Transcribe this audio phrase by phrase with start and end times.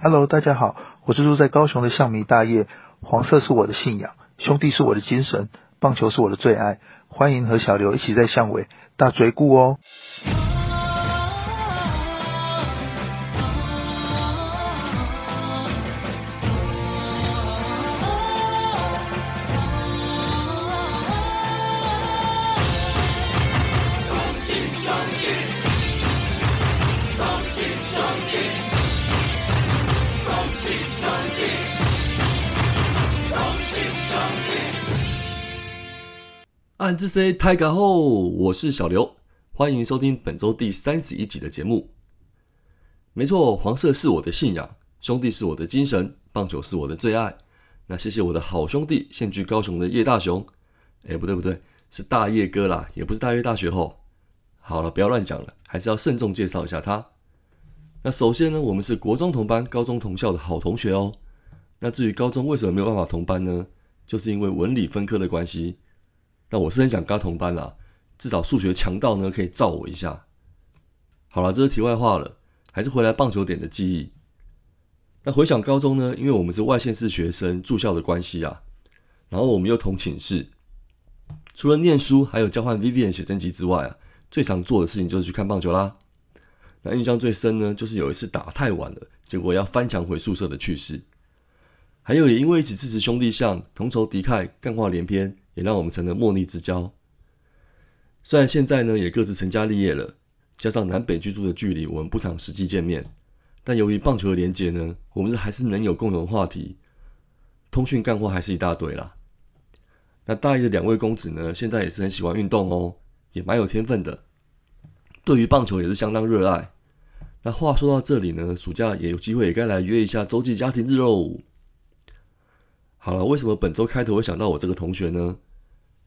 [0.00, 0.76] Hello，大家好，
[1.06, 2.68] 我是住在高雄的象迷大业。
[3.02, 5.48] 黄色是我的信仰，兄弟是我的精神，
[5.80, 6.78] 棒球是我的最爱。
[7.08, 9.78] 欢迎和小刘一起在巷尾大追顾哦。
[36.88, 39.14] 暗之 C 太港后，我是小刘，
[39.52, 41.90] 欢迎收听本周第三十一集的节目。
[43.12, 47.36] 没错，黄色是我的信仰，兄弟是我的精神，棒球是我的最爱。
[47.88, 50.42] 那谢谢我的好兄弟，现居高雄的叶大雄。
[51.06, 51.60] 哎，不对不对，
[51.90, 54.00] 是大叶哥啦，也不是大叶大学后。
[54.56, 57.04] 好了，不要乱讲了，还是要慎重介绍一下他。
[58.02, 61.12] 那首先呢，我们是国中同班、高中同校的好同学哦。
[61.80, 63.66] 那至于高中为什么没有办法同班呢？
[64.06, 65.76] 就是因为文理分科的关系。
[66.50, 67.76] 那我是很想跟他同班啦，
[68.16, 70.26] 至少数学强到呢可以照我一下。
[71.28, 72.38] 好了，这是题外话了，
[72.72, 74.12] 还是回来棒球点的记忆。
[75.24, 78.62] 那回想高中呢，因为我们是外县市学生住校的关系啊，
[79.28, 80.48] 然后我们又同寝室，
[81.52, 83.96] 除了念书，还有交换 Vivian 写真集之外啊，
[84.30, 85.96] 最常做的事情就是去看棒球啦。
[86.80, 91.02] 那印象最深呢，就是有一次打太晚了，结果要翻墙回宿舍的趣事。
[92.00, 95.36] 还有也因为一起支持兄弟象，同仇敌忾，干话连篇。
[95.58, 96.92] 也让我们成了莫逆之交。
[98.22, 100.14] 虽然现在呢也各自成家立业了，
[100.56, 103.04] 加上南北居住的距离，我们不常实际见面。
[103.64, 106.76] 但由于棒球的连结呢，我们是还是能有共同话题，
[107.72, 109.16] 通讯干货还是一大堆啦。
[110.26, 112.94] 那大一的两位公子呢，现在也是很喜欢运动哦，
[113.32, 114.22] 也蛮有天分的，
[115.24, 116.70] 对于棒球也是相当热爱。
[117.42, 121.40] 那话说到这里呢，暑假也有机会也该来约一下洲际家庭日喽。
[122.96, 125.38] 好了，为什么本周开头会想到我这个同学呢？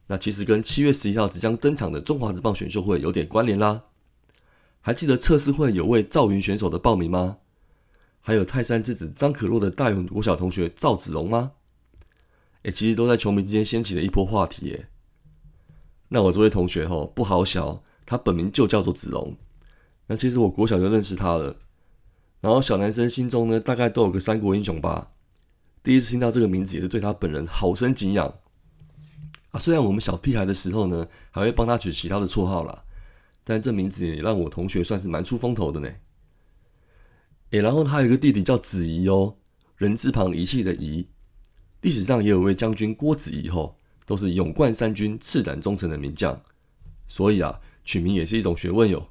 [0.08, 3.84] 那其实跟七月十一号即将登场的中华职棒选秀会有点关联啦。
[4.80, 7.38] 还记得测试会有位赵云选手的报名吗？
[8.20, 11.52] 还有泰山之子张可洛的大勇国小同学赵子龙吗？
[12.62, 14.88] 哎，其实都在球迷之间掀起了一波话题耶。
[16.08, 19.36] 那我这位同学吼不好小，他本名就叫做子龙。
[20.08, 21.56] 那其实我国小就认识他了。
[22.40, 25.12] 然后小男生心中呢，大概都有个三国英雄吧。
[25.82, 28.34] 第一次听到这个名字，也是对他本人好生敬仰。
[29.52, 32.84] 啊，虽然我们小屁孩的时候呢，还会帮他取其他的绰号啦，
[33.44, 35.88] 但这名字也让我同学算是蛮出风头的呢。
[37.50, 39.36] 诶，然后他有一个弟弟叫子怡哦，
[39.76, 41.06] 人字旁仪器的仪。
[41.82, 43.76] 历史上也有位将军郭子仪吼，
[44.06, 46.40] 都是勇冠三军、赤胆忠诚的名将，
[47.06, 49.08] 所以啊，取名也是一种学问哟。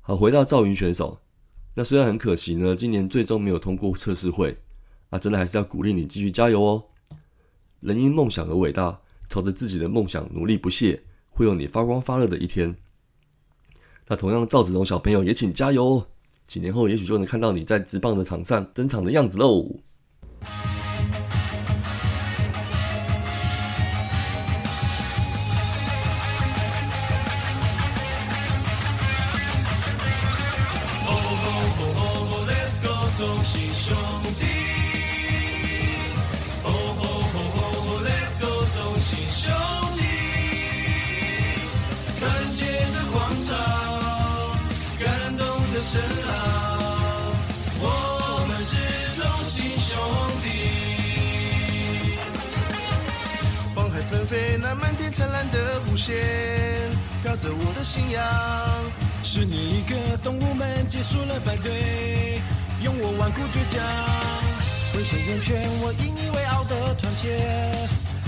[0.00, 1.22] 好，回到赵云选手，
[1.74, 4.58] 那虽然很可惜呢，今年最终没有通过测试会，
[5.10, 6.84] 啊，真的还是要鼓励你继续加油哦。
[7.80, 9.00] 人因梦想而伟大。
[9.28, 12.76] 朝着自己的梦想努力不懈，会有你发光发热的一天。
[14.06, 16.06] 那同样，赵子龙小朋友也请加油哦！
[16.46, 19.80] 几年后，也许就能看到你在直棒的场上登场的样子喽。
[55.14, 56.90] 灿烂的弧线，
[57.22, 58.20] 飘着我的信仰。
[59.22, 62.42] 是你一个，动物们结束了排队，
[62.82, 63.80] 用我顽固倔强，
[64.92, 67.38] 浑身圆圈，我引以为傲的团结。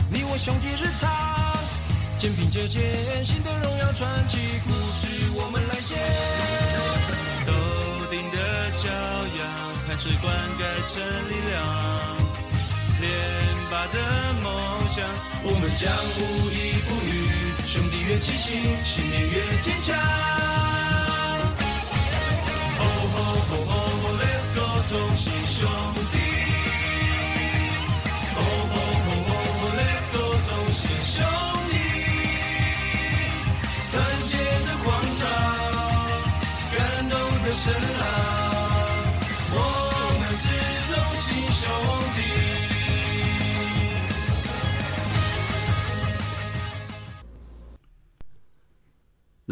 [0.08, 1.10] 你我兄弟日常，
[2.20, 2.94] 肩并着肩，
[3.26, 5.98] 新的荣耀传奇故事我们来写。
[7.44, 7.50] 头
[8.14, 8.86] 顶的骄
[9.40, 9.42] 阳，
[9.88, 10.62] 汗水灌溉
[10.94, 11.56] 成力量。
[13.70, 15.04] 的梦想，
[15.42, 16.54] 我们将无依
[16.86, 17.10] 不语。
[17.66, 20.85] 兄弟越齐心，信念越坚强。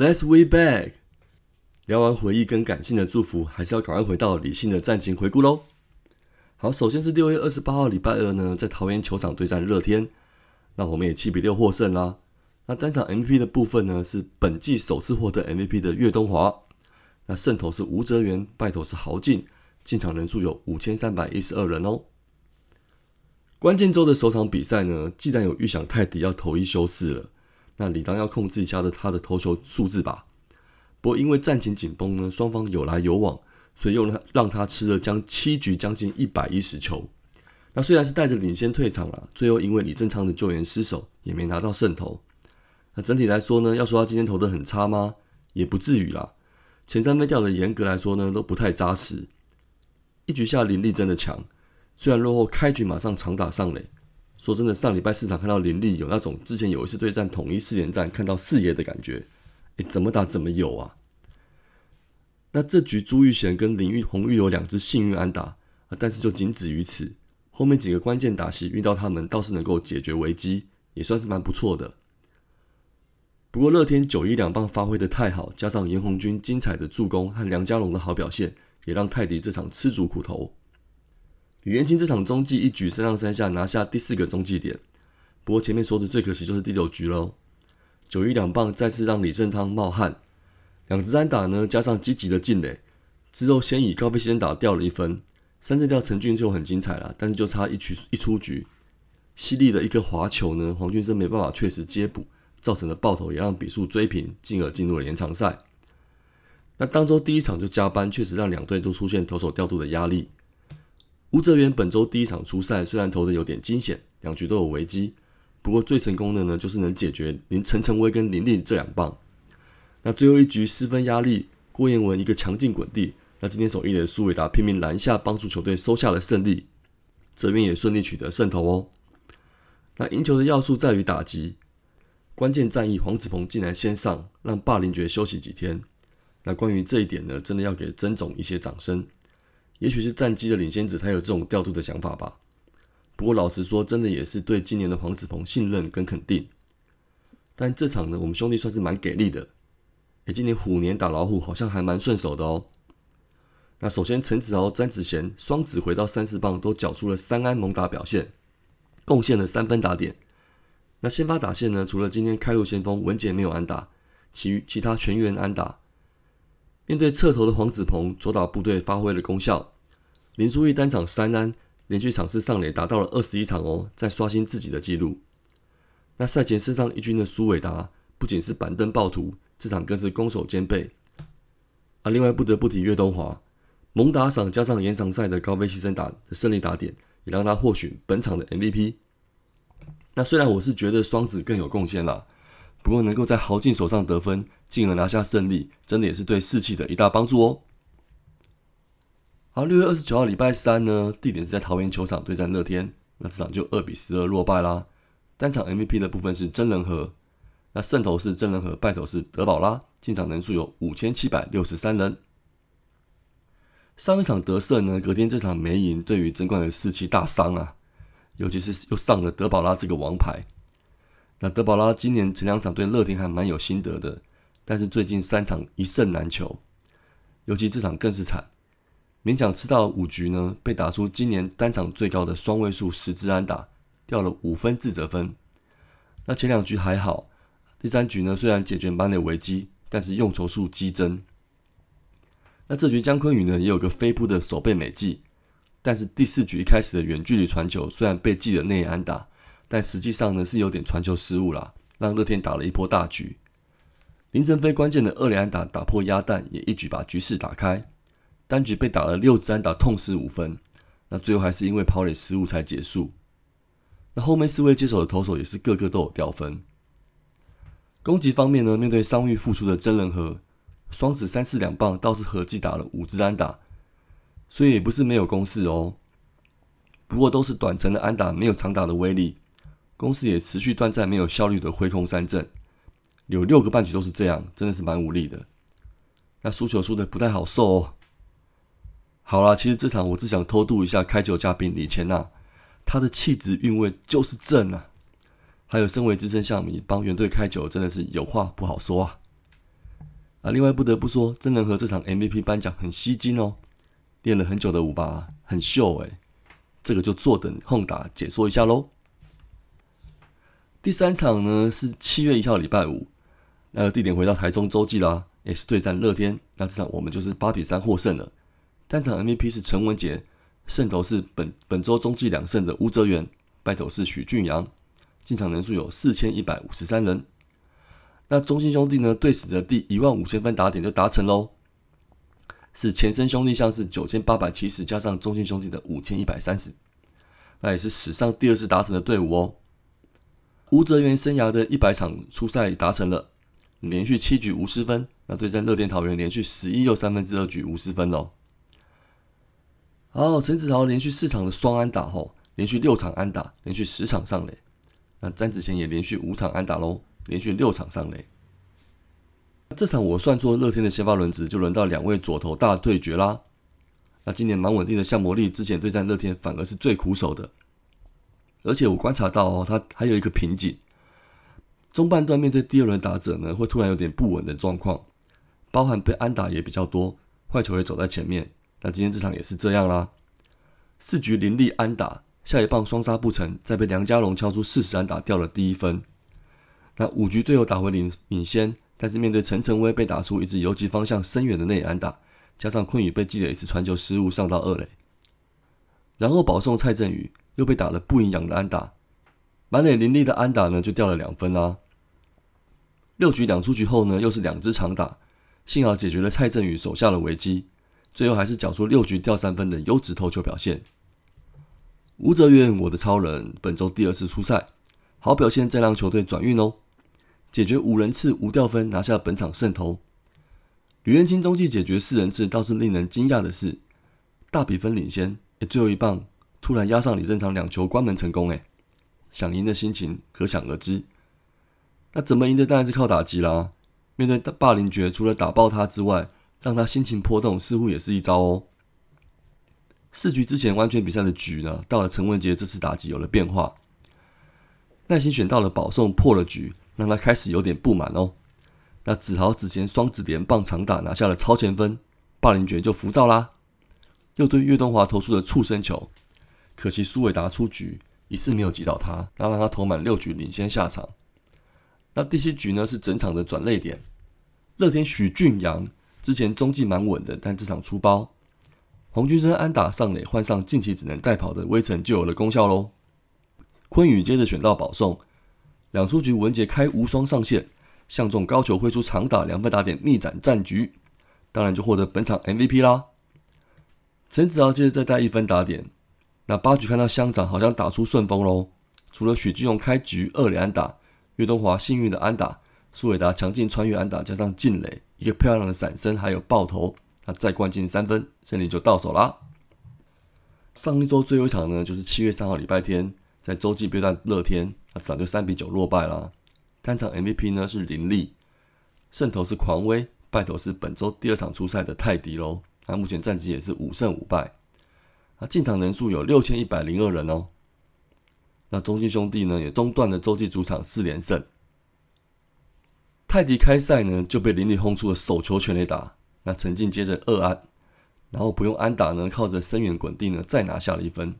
[0.04, 0.90] Let's way back。
[1.86, 5.62] 聊完回忆跟感性的祝福，还是要赶快回到理性的战情回顾喽。
[6.56, 10.10] 好，首先是六月二十八号礼拜二呢，在桃园球场对战乐天，
[10.74, 12.18] 那我们也七比六获胜啦。
[12.66, 16.54] 那单场 MVP 的部分呢，是本季首次获得 MVP 的岳东华。
[17.24, 19.46] 那胜投是吴哲源，败投是豪进，
[19.82, 22.02] 进场人数有五千三百一十二人哦。
[23.58, 27.30] 关键周的首场比赛呢，既然有预想泰迪要投一休四了，
[27.76, 30.26] 那理当要控制一下的他的投球数字吧。
[31.00, 33.38] 不过因为战情紧绷呢，双方有来有往，
[33.74, 37.08] 所以又让让他吃了将七局将近一百一十球。
[37.74, 42.20] 那虽然是带着领先退场了，最后因为李正昌的救援失手，也没拿到胜投。
[42.94, 45.16] 那整体来说呢，要说他今天投的很差吗？
[45.52, 46.34] 也不至于啦。
[46.86, 49.26] 前三分掉的严格来说呢，都不太扎实。
[50.26, 51.44] 一局下林立真的强，
[51.96, 53.90] 虽然落后，开局马上长打上垒。
[54.44, 59.26] 说真的，上礼拜市场看到林立有那种之前有一次对战统一四连战看到四爷的感觉。
[59.76, 60.96] 诶，怎么打怎么有啊？
[62.52, 65.56] 那这局朱玉贤跟林玉红玉有两只幸运安打，
[65.98, 67.14] 但是就仅止于此。
[67.50, 71.94] 后面几个关键打戏遇到他们，倒是能够解决危机，也算是蛮不错的。
[73.50, 78.54] 不过乐天九一两棒发挥的太好，加上严红军精彩的助攻和梁家龙的好表现，
[78.84, 80.54] 也让泰迪这场吃足苦头。
[81.64, 84.78] 吕彦青这场中继一举三上三下拿下第四个中继点。
[85.44, 87.34] 不过前面说的最可惜就是第六局喽，
[88.08, 90.16] 九一两棒再次让李正昌冒汗，
[90.88, 92.80] 两支单打呢加上积极的进垒，
[93.32, 95.20] 之后先以高飞先打掉了一分，
[95.60, 98.66] 三振掉陈俊就很精彩了，但是就差一局一出局，
[99.34, 102.26] 犀利的一颗滑球呢，黄俊生没办法确实接补。
[102.60, 105.58] 造成的爆头也让比数追平，进而进入了延长赛。
[106.78, 110.30] 那当周第一场就加班，确实让两队都出现投手调度的压力。
[111.34, 115.14] 吴哲源本周第一场出赛，虽然投的有点惊险，两局都有危机，
[115.62, 119.18] 不过最成功的呢，就是能解决林陈晨威跟林立这两棒。
[120.02, 126.66] 那最后一局失分压力，郭彦文一个强劲滚地，那今天守一的苏伟达拼命拦下，帮助球队收下了胜利。
[127.34, 128.90] 泽源也顺利取得胜投哦。
[129.96, 131.56] 那赢球的要素在于打击。
[132.36, 135.82] 关键战役，黄子鹏竟然先上，让霸凌爵休息几天。
[136.44, 139.04] 那关于这一点呢，真的要给曾总一些掌声。
[139.78, 142.36] 也许是战机的领先者才有这种调度的想法吧。
[143.16, 146.48] 不过老实说，真的也是对今年的黄子鹏信任跟肯定。
[147.54, 149.48] 但这场呢，我们兄弟算是蛮给力的。
[150.24, 152.66] 诶，今年虎年打老虎好像还蛮顺手的哦。
[153.80, 158.32] 那首先陈子豪、詹子贤双子回到三四棒都缴出了三安猛打表现，
[159.04, 160.16] 贡献了三分打点。
[161.00, 161.84] 那先发打线呢？
[161.84, 163.90] 除了今天开路先锋文杰没有安打，
[164.32, 165.80] 其余其他全员安打。
[166.86, 169.72] 面对侧头的黄子鹏，左打部队发挥了功效。
[170.36, 171.54] 林书义单场三安，
[171.86, 175.20] 连续场次上垒达到了二十一场哦，在刷新自己的纪录。
[176.18, 180.90] 那赛前身上一军的苏伟达，不仅是板凳暴徒，这场更是攻守兼备。
[182.02, 183.40] 啊，另外不得不提岳东华，
[183.94, 186.94] 猛打赏加上延长赛的高飞牺牲打的胜利打点，
[187.24, 188.96] 也让他获取本场的 MVP。
[190.14, 192.26] 那虽然我是觉得双子更有贡献了，
[192.84, 197.62] 不过能够在豪进手上得分，进而拿下胜利，真的也是对士气的一大帮助哦。
[199.52, 204.84] 好，六月二十九号礼拜三呢，地点是在桃园球场对战乐天，那这场就二比十二落败啦。
[205.38, 207.14] 单场 MVP 的部分是真人和，
[207.72, 212.18] 那胜投是真人和，败投是德保拉，进场人数有五千七百六十三人。
[213.96, 217.76] 上一场得胜呢，隔天这场没赢，对于争冠的士气大伤啊。
[218.36, 220.42] 尤其是又上了德保拉这个王牌，
[221.44, 224.22] 那德保拉今年前两场对乐天还蛮有心得的，
[224.64, 226.58] 但是最近三场一胜难求，
[227.44, 228.46] 尤其这场更是惨，
[229.22, 233.68] 勉强吃到五局呢，被打出今年单场最高的双位数十支安打，
[234.06, 235.34] 掉了五分自责分。
[236.24, 237.28] 那前两局还好，
[237.78, 241.22] 第三局呢虽然解决班内危机，但是用球数激增。
[242.68, 245.20] 那这局姜昆宇呢也有个飞扑的守备美技。
[245.82, 249.28] 但是第四局一开始的远距离传球虽然被记了内安打，
[249.74, 253.38] 但实际上呢是有点传球失误啦，让乐天打了一波大局。
[254.30, 257.84] 林振飞关键的二连安打打破鸭蛋，也一举把局势打开。
[258.46, 260.58] 单局被打了六支安打，痛失五分。
[261.08, 263.10] 那最后还是因为跑垒失误才结束。
[264.14, 266.62] 那后面四位接手的投手也是个个都有掉分。
[268.04, 270.38] 攻击方面呢，面对伤愈复出的真人和
[270.92, 273.58] 双子三四两棒，倒是合计打了五支安打。
[274.48, 275.96] 所以也不是没有攻势哦，
[277.08, 279.38] 不过都是短程的安打，没有长打的威力。
[280.04, 282.46] 公司也持续断在没有效率的挥空三振，
[283.28, 285.46] 有六个半局都是这样，真的是蛮无力的。
[286.42, 287.94] 那输球输的不太好受哦。
[289.22, 292.28] 好啦，其实这场我只想偷渡一下开球嘉宾李千娜，
[292.84, 294.90] 她的气质韵味就是正啊。
[295.64, 299.18] 还有身为资深象迷帮原队开球，真的是有话不好说啊。
[300.42, 303.56] 啊，另外不得不说，真人和这场 MVP 颁奖很吸睛哦。
[304.20, 306.18] 练了很久的舞吧，很秀诶。
[306.82, 308.90] 这个就坐等轰打解说一下喽。
[310.84, 313.06] 第三场呢是七月一号礼拜五，
[313.70, 316.38] 那个地点回到台中洲际啦，也是对战乐天。
[316.58, 318.30] 那这场我们就是八比三获胜了。
[318.86, 320.22] 单场 MVP 是陈文杰，
[320.66, 323.26] 胜投是本本周中继两胜的吴哲源，
[323.62, 324.70] 败投是许俊阳。
[325.24, 327.24] 进场人数有四千一百五十三人。
[328.28, 331.48] 那中信兄弟呢，对史的第一万五千分打点就达成喽，
[332.74, 336.74] 是前身兄弟像是九千八百七十加上中信兄弟的五千一百三十，
[337.60, 339.54] 那也是史上第二次达成的队伍哦。
[340.74, 343.30] 吴哲源生涯的一百场初赛达成了，
[343.78, 345.06] 连续七局无失分。
[345.26, 348.32] 那对战乐天桃园，连续十一又三分之二局无失分哦。
[350.10, 354.58] 好，陈子豪连续四场的双安打后，连续六场安打，连续十场上垒。
[355.20, 358.26] 那詹子贤也连续五场安打喽，连续六场上垒。
[359.76, 363.42] 这场我算作乐天的先发轮值，就轮到两位左投大对决啦。
[364.24, 367.48] 那今年蛮稳定的向魔力，之前对战乐天反而是最苦手的。
[368.64, 370.76] 而且我观察到哦，他还有一个瓶颈，
[371.92, 375.04] 中半段面对第二轮打者呢，会突然有点不稳的状况，
[375.70, 377.16] 包含被安打也比较多，
[377.52, 378.50] 坏球也走在前面。
[378.80, 380.10] 那今天这场也是这样啦，
[380.98, 386.02] 四局林立安打，下一棒双杀不成，再被梁家龙敲出四十安打掉了第一分。
[386.96, 392.18] 那五局队友打回领领先，但是面对陈晨威被打出一支游击方向深远的内安打，
[392.56, 394.88] 加上坤宇被记了一次传球失误上到二垒，
[396.16, 397.30] 然后保送蔡振宇。
[397.56, 398.92] 又被打了不营养的安打，
[399.68, 401.78] 满脸凌厉的安打呢，就掉了两分啦。
[403.16, 405.18] 六局两出局后呢，又是两支长打，
[405.64, 407.66] 幸好解决了蔡振宇手下的危机，
[408.12, 410.82] 最后还是缴出六局掉三分的优质投球表现。
[412.16, 414.66] 吴哲源，我的超人，本周第二次出赛，
[415.20, 416.74] 好表现再让球队转运哦，
[417.52, 420.00] 解决五人次无掉分，拿下本场胜投。
[421.04, 423.78] 吕彦清中继解决四人次，倒是令人惊讶的是，
[424.50, 426.24] 大比分领先，也最后一棒。
[426.64, 428.64] 突然压上李正昌两球关门成功，哎，
[429.30, 431.04] 想赢的心情可想而知。
[432.14, 433.70] 那怎么赢的当然是靠打击啦。
[434.16, 436.26] 面对霸凌爵，除了打爆他之外，
[436.62, 438.62] 让他心情波动，似乎也是一招哦。
[440.10, 443.74] 四局之前完全比赛的局呢，到了陈文杰这次打击有了变化，
[445.08, 448.32] 耐心选到了保送破了局，让他开始有点不满哦。
[449.04, 451.98] 那子豪之前双子连棒长打拿下了超前分，
[452.40, 453.50] 霸凌爵就浮躁啦，
[454.36, 456.08] 又对岳东华投出了触身球。
[456.76, 461.10] 可惜苏伟达出局，一次没有击倒他，那让他投满六局领先下场。
[462.14, 464.00] 那第七局呢是整场的转泪点，
[464.76, 465.88] 乐天许俊阳
[466.22, 468.32] 之前中继蛮稳的，但这场出包，
[469.10, 472.90] 洪军生安打上垒，换上近期只能代跑的威城就有了功效喽。
[473.88, 475.18] 昆宇接着选到保送，
[475.92, 477.68] 两出局文杰开无双上线，
[478.08, 480.92] 相中高球挥出长打两分打点逆转战局，
[481.52, 483.04] 当然就获得本场 MVP 啦。
[484.28, 485.90] 陈子豪接着再带一分打点。
[486.46, 488.68] 那八局看到乡长好像打出顺风喽，
[489.10, 490.96] 除了许金荣开局二连安打，
[491.36, 492.60] 岳东华幸运的安打，
[492.92, 499.38] 苏伟达强劲穿越安打加上劲垒，一个漂亮的闪身还有爆头，那再灌进三分，胜利就到手啦。
[500.74, 506.30] 上一周最后一场呢，就是七月三号礼拜天，在洲际对战乐天，那早就三比九落败啦。
[506.82, 508.34] 单场 MVP 呢是林立，
[509.10, 512.60] 胜投是狂威，败投是本周第二场出赛的泰迪喽。
[512.86, 514.52] 那目前战绩也是五胜五败。
[515.38, 517.48] 那进场人数有六千一百零二人哦。
[518.70, 521.44] 那中信兄弟呢也中断了洲际主场四连胜。
[523.28, 527.62] 泰迪开赛呢就被林立轰出了手球全垒打，那陈进接着二安，
[528.30, 531.34] 然后不用安打呢，靠着深远滚地呢再拿下了一分。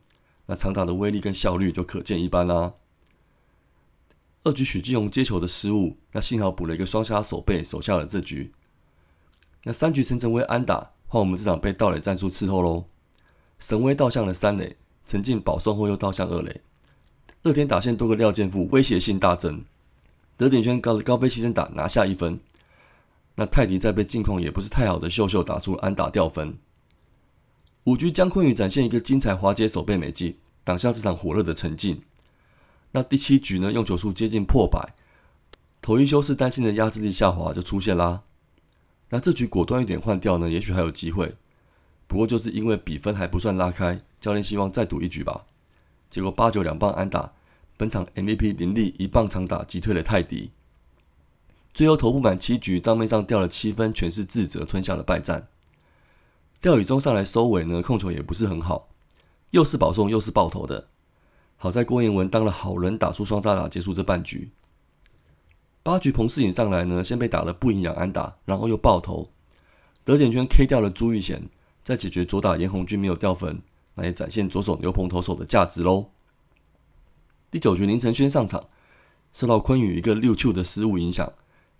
[0.46, 2.74] 那长打的威力跟效率就可见一斑啦。
[4.42, 8.52] 二局许继荣接球的失误，那幸好补了一个双杀手背，守下了这局。
[9.62, 12.84] 那三局陈晨威安打，换我们这场被盗垒战术伺候喽。
[13.58, 16.60] 神威倒向了三垒，陈进保送后又倒向二垒，
[17.42, 19.64] 乐天打线多个廖健富威胁性大增，
[20.36, 22.40] 得点圈高高飞牺牲打拿下一分。
[23.36, 26.56] 那泰迪在被近况也不是太好的秀秀打出安打掉分。
[27.84, 32.02] 五局江坤宇展现一个精彩滑接手背美技，挡下这场火热的陈进。
[32.92, 34.94] 那第七局呢，用球数接近破百，
[35.82, 38.22] 头一修饰担心的压制力下滑就出现啦。
[39.10, 41.34] 那这局果断一点换掉呢，也许还有机会。
[42.06, 45.46] 不过就是因为比分还不算拉开，教练希望再赌一局吧。
[46.08, 47.32] 结果八九两棒安打，
[47.76, 50.50] 本场 MVP 林立一棒长打击退了泰迪。
[51.72, 55.48] 最后投不满七局，账面上掉了七分，全是自责，吞下了败战。
[56.60, 58.88] 钓鱼中上来收尾呢，控球也不是很好，
[59.50, 60.88] 又是保送又是爆头的。
[61.56, 64.50] 好在郭彦文当了好人，打出双杀打结束这半局。
[65.82, 69.30] 八局彭世颖上来呢，先被打了不营养安打，然后又爆头，
[70.04, 71.42] 得点圈 K 掉了朱玉贤。
[71.84, 73.60] 在解决左打严红军没有掉分，
[73.94, 76.06] 那也展现左手牛棚投手的价值喽。
[77.50, 78.64] 第九局林承轩上场，
[79.32, 81.32] 受到昆宇一个六球的失误影响，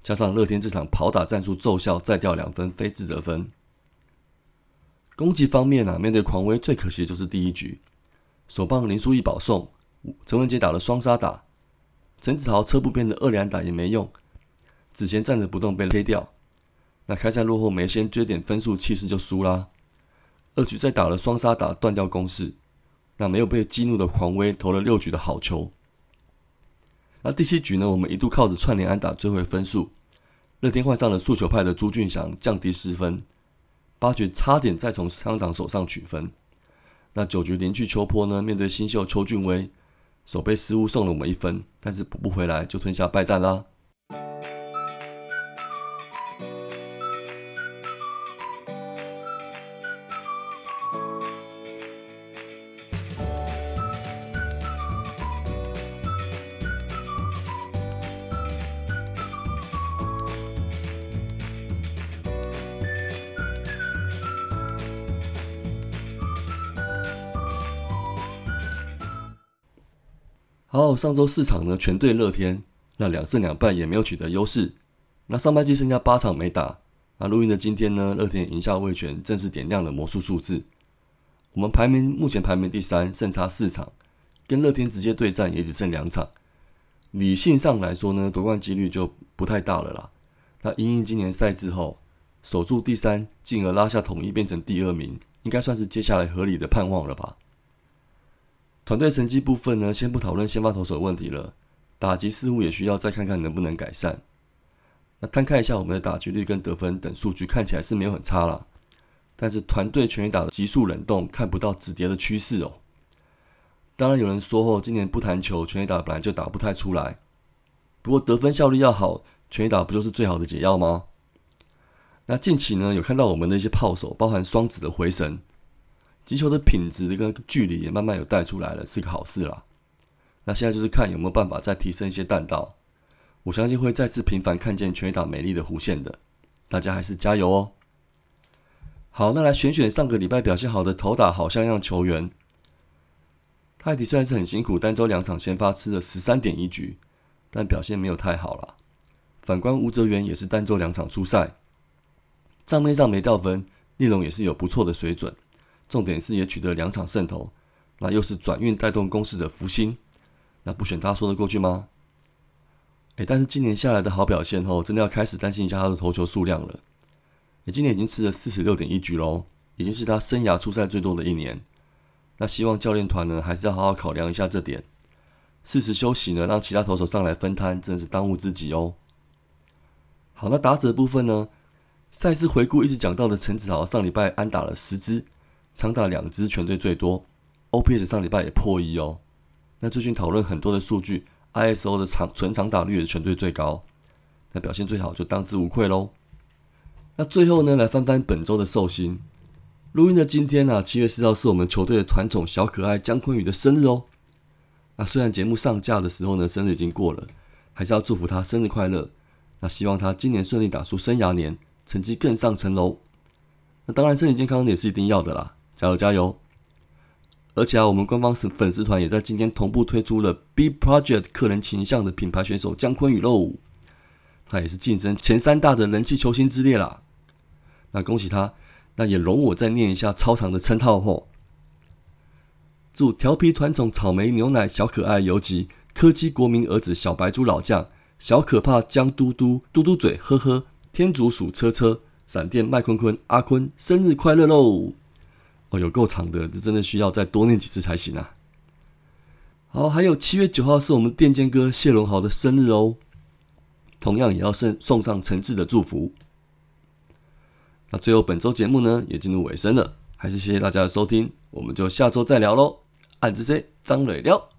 [0.02, 3.50] 加上乐天这场跑打战术奏效，再掉两分非自责分。
[5.16, 7.80] 攻击方面啊，面对狂威最可惜的就是第一局，
[8.46, 9.70] 首棒林书义保送，
[10.26, 11.44] 陈文杰打了双杀打，
[12.20, 14.12] 陈子豪车不边的二连打也没用，
[14.92, 16.32] 子贤站着不动被 K 掉。
[17.06, 19.68] 那开赛落后没先追点分数，气势就输啦。
[20.56, 22.52] 二局再打了双杀打断掉攻势，
[23.16, 25.73] 那没有被激怒的狂威投了六局的好球。
[27.23, 29.90] 那第七局呢，我们一度靠着串联安打追回分数，
[30.61, 33.23] 乐天换上了速球派的朱俊祥降低失分。
[33.99, 36.30] 八局差点再从乡长手上取分。
[37.14, 39.70] 那九局连续秋坡呢，面对新秀邱俊威，
[40.26, 43.64] 手背失误送了我们一分，但是补不回来就吞下败战啦。
[70.75, 72.64] 好，上周四场呢，全队乐天，
[72.97, 74.73] 那两胜两败也没有取得优势。
[75.28, 76.81] 那上半季剩下八场没打，
[77.19, 80.64] 那录音的今天呢，乐天赢下味全，正式点亮了魔术数字。
[81.52, 83.93] 我们排名目前排名第三，胜差四场，
[84.49, 86.31] 跟乐天直接对战也只剩两场。
[87.12, 90.11] 理性上来说呢，夺冠几率就不太大了啦。
[90.62, 92.00] 那因应今年赛制后，
[92.43, 97.37] 守住第三，进而拉下统一变成第二名，应该算是接下来合理的盼望了吧。
[98.84, 101.54] 团队成绩部分呢，先不讨论先发投手的问题了，
[101.98, 104.22] 打击似乎也需要再看看能不能改善。
[105.20, 108.66] 那摊开一下我们的打击率跟得分等数据，看起来是没有很差啦。
[109.36, 112.80] 但是团队全员打的急速冷冻，看不到止跌的趋势哦。
[113.96, 117.18] 当然有人说哦，今年不弹球，全垒打本来就打不太出来。
[118.02, 121.04] 不过得分效率要好，全垒打不就是最好的解药吗？
[122.26, 125.40] 那近期呢，有看到我们的一些炮手，包含双子的回神。
[126.25, 129.65] 击球的品质跟距离也慢慢有带出来了，是个好事啦。
[130.45, 132.76] 那现在就是看有没有办法再提升一些弹道，
[133.45, 136.19] 我相信会再次频繁看见全打美丽的弧线的，
[136.69, 137.73] 大家还是加油哦。
[139.10, 142.30] 好，那来选选上个礼拜表现好的投打好像样球员。
[143.78, 146.99] 泰迪虽然是很辛苦，单周两场先发吃了十三点一局，
[147.50, 148.76] 但表现没有太好了。
[149.43, 151.54] 反观吴哲源也是单周两场出赛，
[152.65, 153.67] 账面上没掉分，
[153.99, 155.34] 内容也是有不错的水准。
[155.88, 157.50] 重点是也取得两场胜投，
[157.99, 159.97] 那又是转运带动攻势的福星，
[160.64, 161.88] 那不选他说得过去吗？
[163.16, 166.80] 哎，但是今年下来的好表现后，真的要开始担心一下他的投球数量了。
[167.64, 169.44] 你今年已经吃了四十六点一局喽，
[169.76, 171.60] 已经是他生涯出赛最多的一年。
[172.38, 174.82] 那希望教练团呢，还是要好好考量一下这点，
[175.62, 178.94] 适时休息呢，让其他投手上来分摊，真的是当务之急哦。
[180.32, 181.49] 好，那打者部分呢？
[182.10, 185.25] 赛事回顾一直讲到的陈子豪，上礼拜安打了十支。
[185.75, 187.26] 长打两支，全队最多
[187.73, 189.19] ，OPS 上礼拜也破一哦。
[189.80, 193.84] 那最近讨论很多的数据，ISO 的长纯长打率也是全队最高，
[194.52, 196.10] 那表现最好就当之无愧喽。
[197.17, 199.21] 那最后呢，来翻翻本周的寿星。
[199.93, 204.04] 录音的今天呢，七月四号是我们球队的团宠小可爱姜昆宇的生日哦。
[204.97, 207.26] 那虽然节目上架的时候呢，生日已经过了，
[207.73, 209.10] 还是要祝福他生日快乐。
[209.60, 212.99] 那希望他今年顺利打出生涯年，成绩更上层楼。
[213.87, 215.53] 那当然，身体健康也是一定要的啦。
[215.76, 216.39] 加油加油！
[217.54, 223.52] 而且啊，我们官方粉粉丝团也在今天同步推出了 B Project 客人形象的品牌选手姜昆宇喽，
[224.47, 227.02] 他也是晋升前三大的人气球星之列啦。
[227.93, 228.54] 那恭喜他！
[228.97, 231.28] 那也容我再念一下超长的称号后，
[232.93, 244.93] 祝调皮团宠草莓牛奶小可爱游击柯基国民儿子小白猪老将小可怕姜嘟嘟嘟嘟嘴呵呵天竺鼠车车闪电麦坤坤阿坤生日快乐喽！
[245.78, 248.34] 有够长的，这真的需要再多念几次才行啊！
[249.69, 252.97] 好，还有七月九号是我们电剑哥谢龙豪的生日哦，
[253.99, 256.13] 同样也要送送上诚挚的祝福。
[257.91, 262.78] 那最后本周节目呢也进入尾声了，还是谢谢大家的收听，我们就下周再聊喽。
[263.21, 264.53] 暗之 C 张磊聊。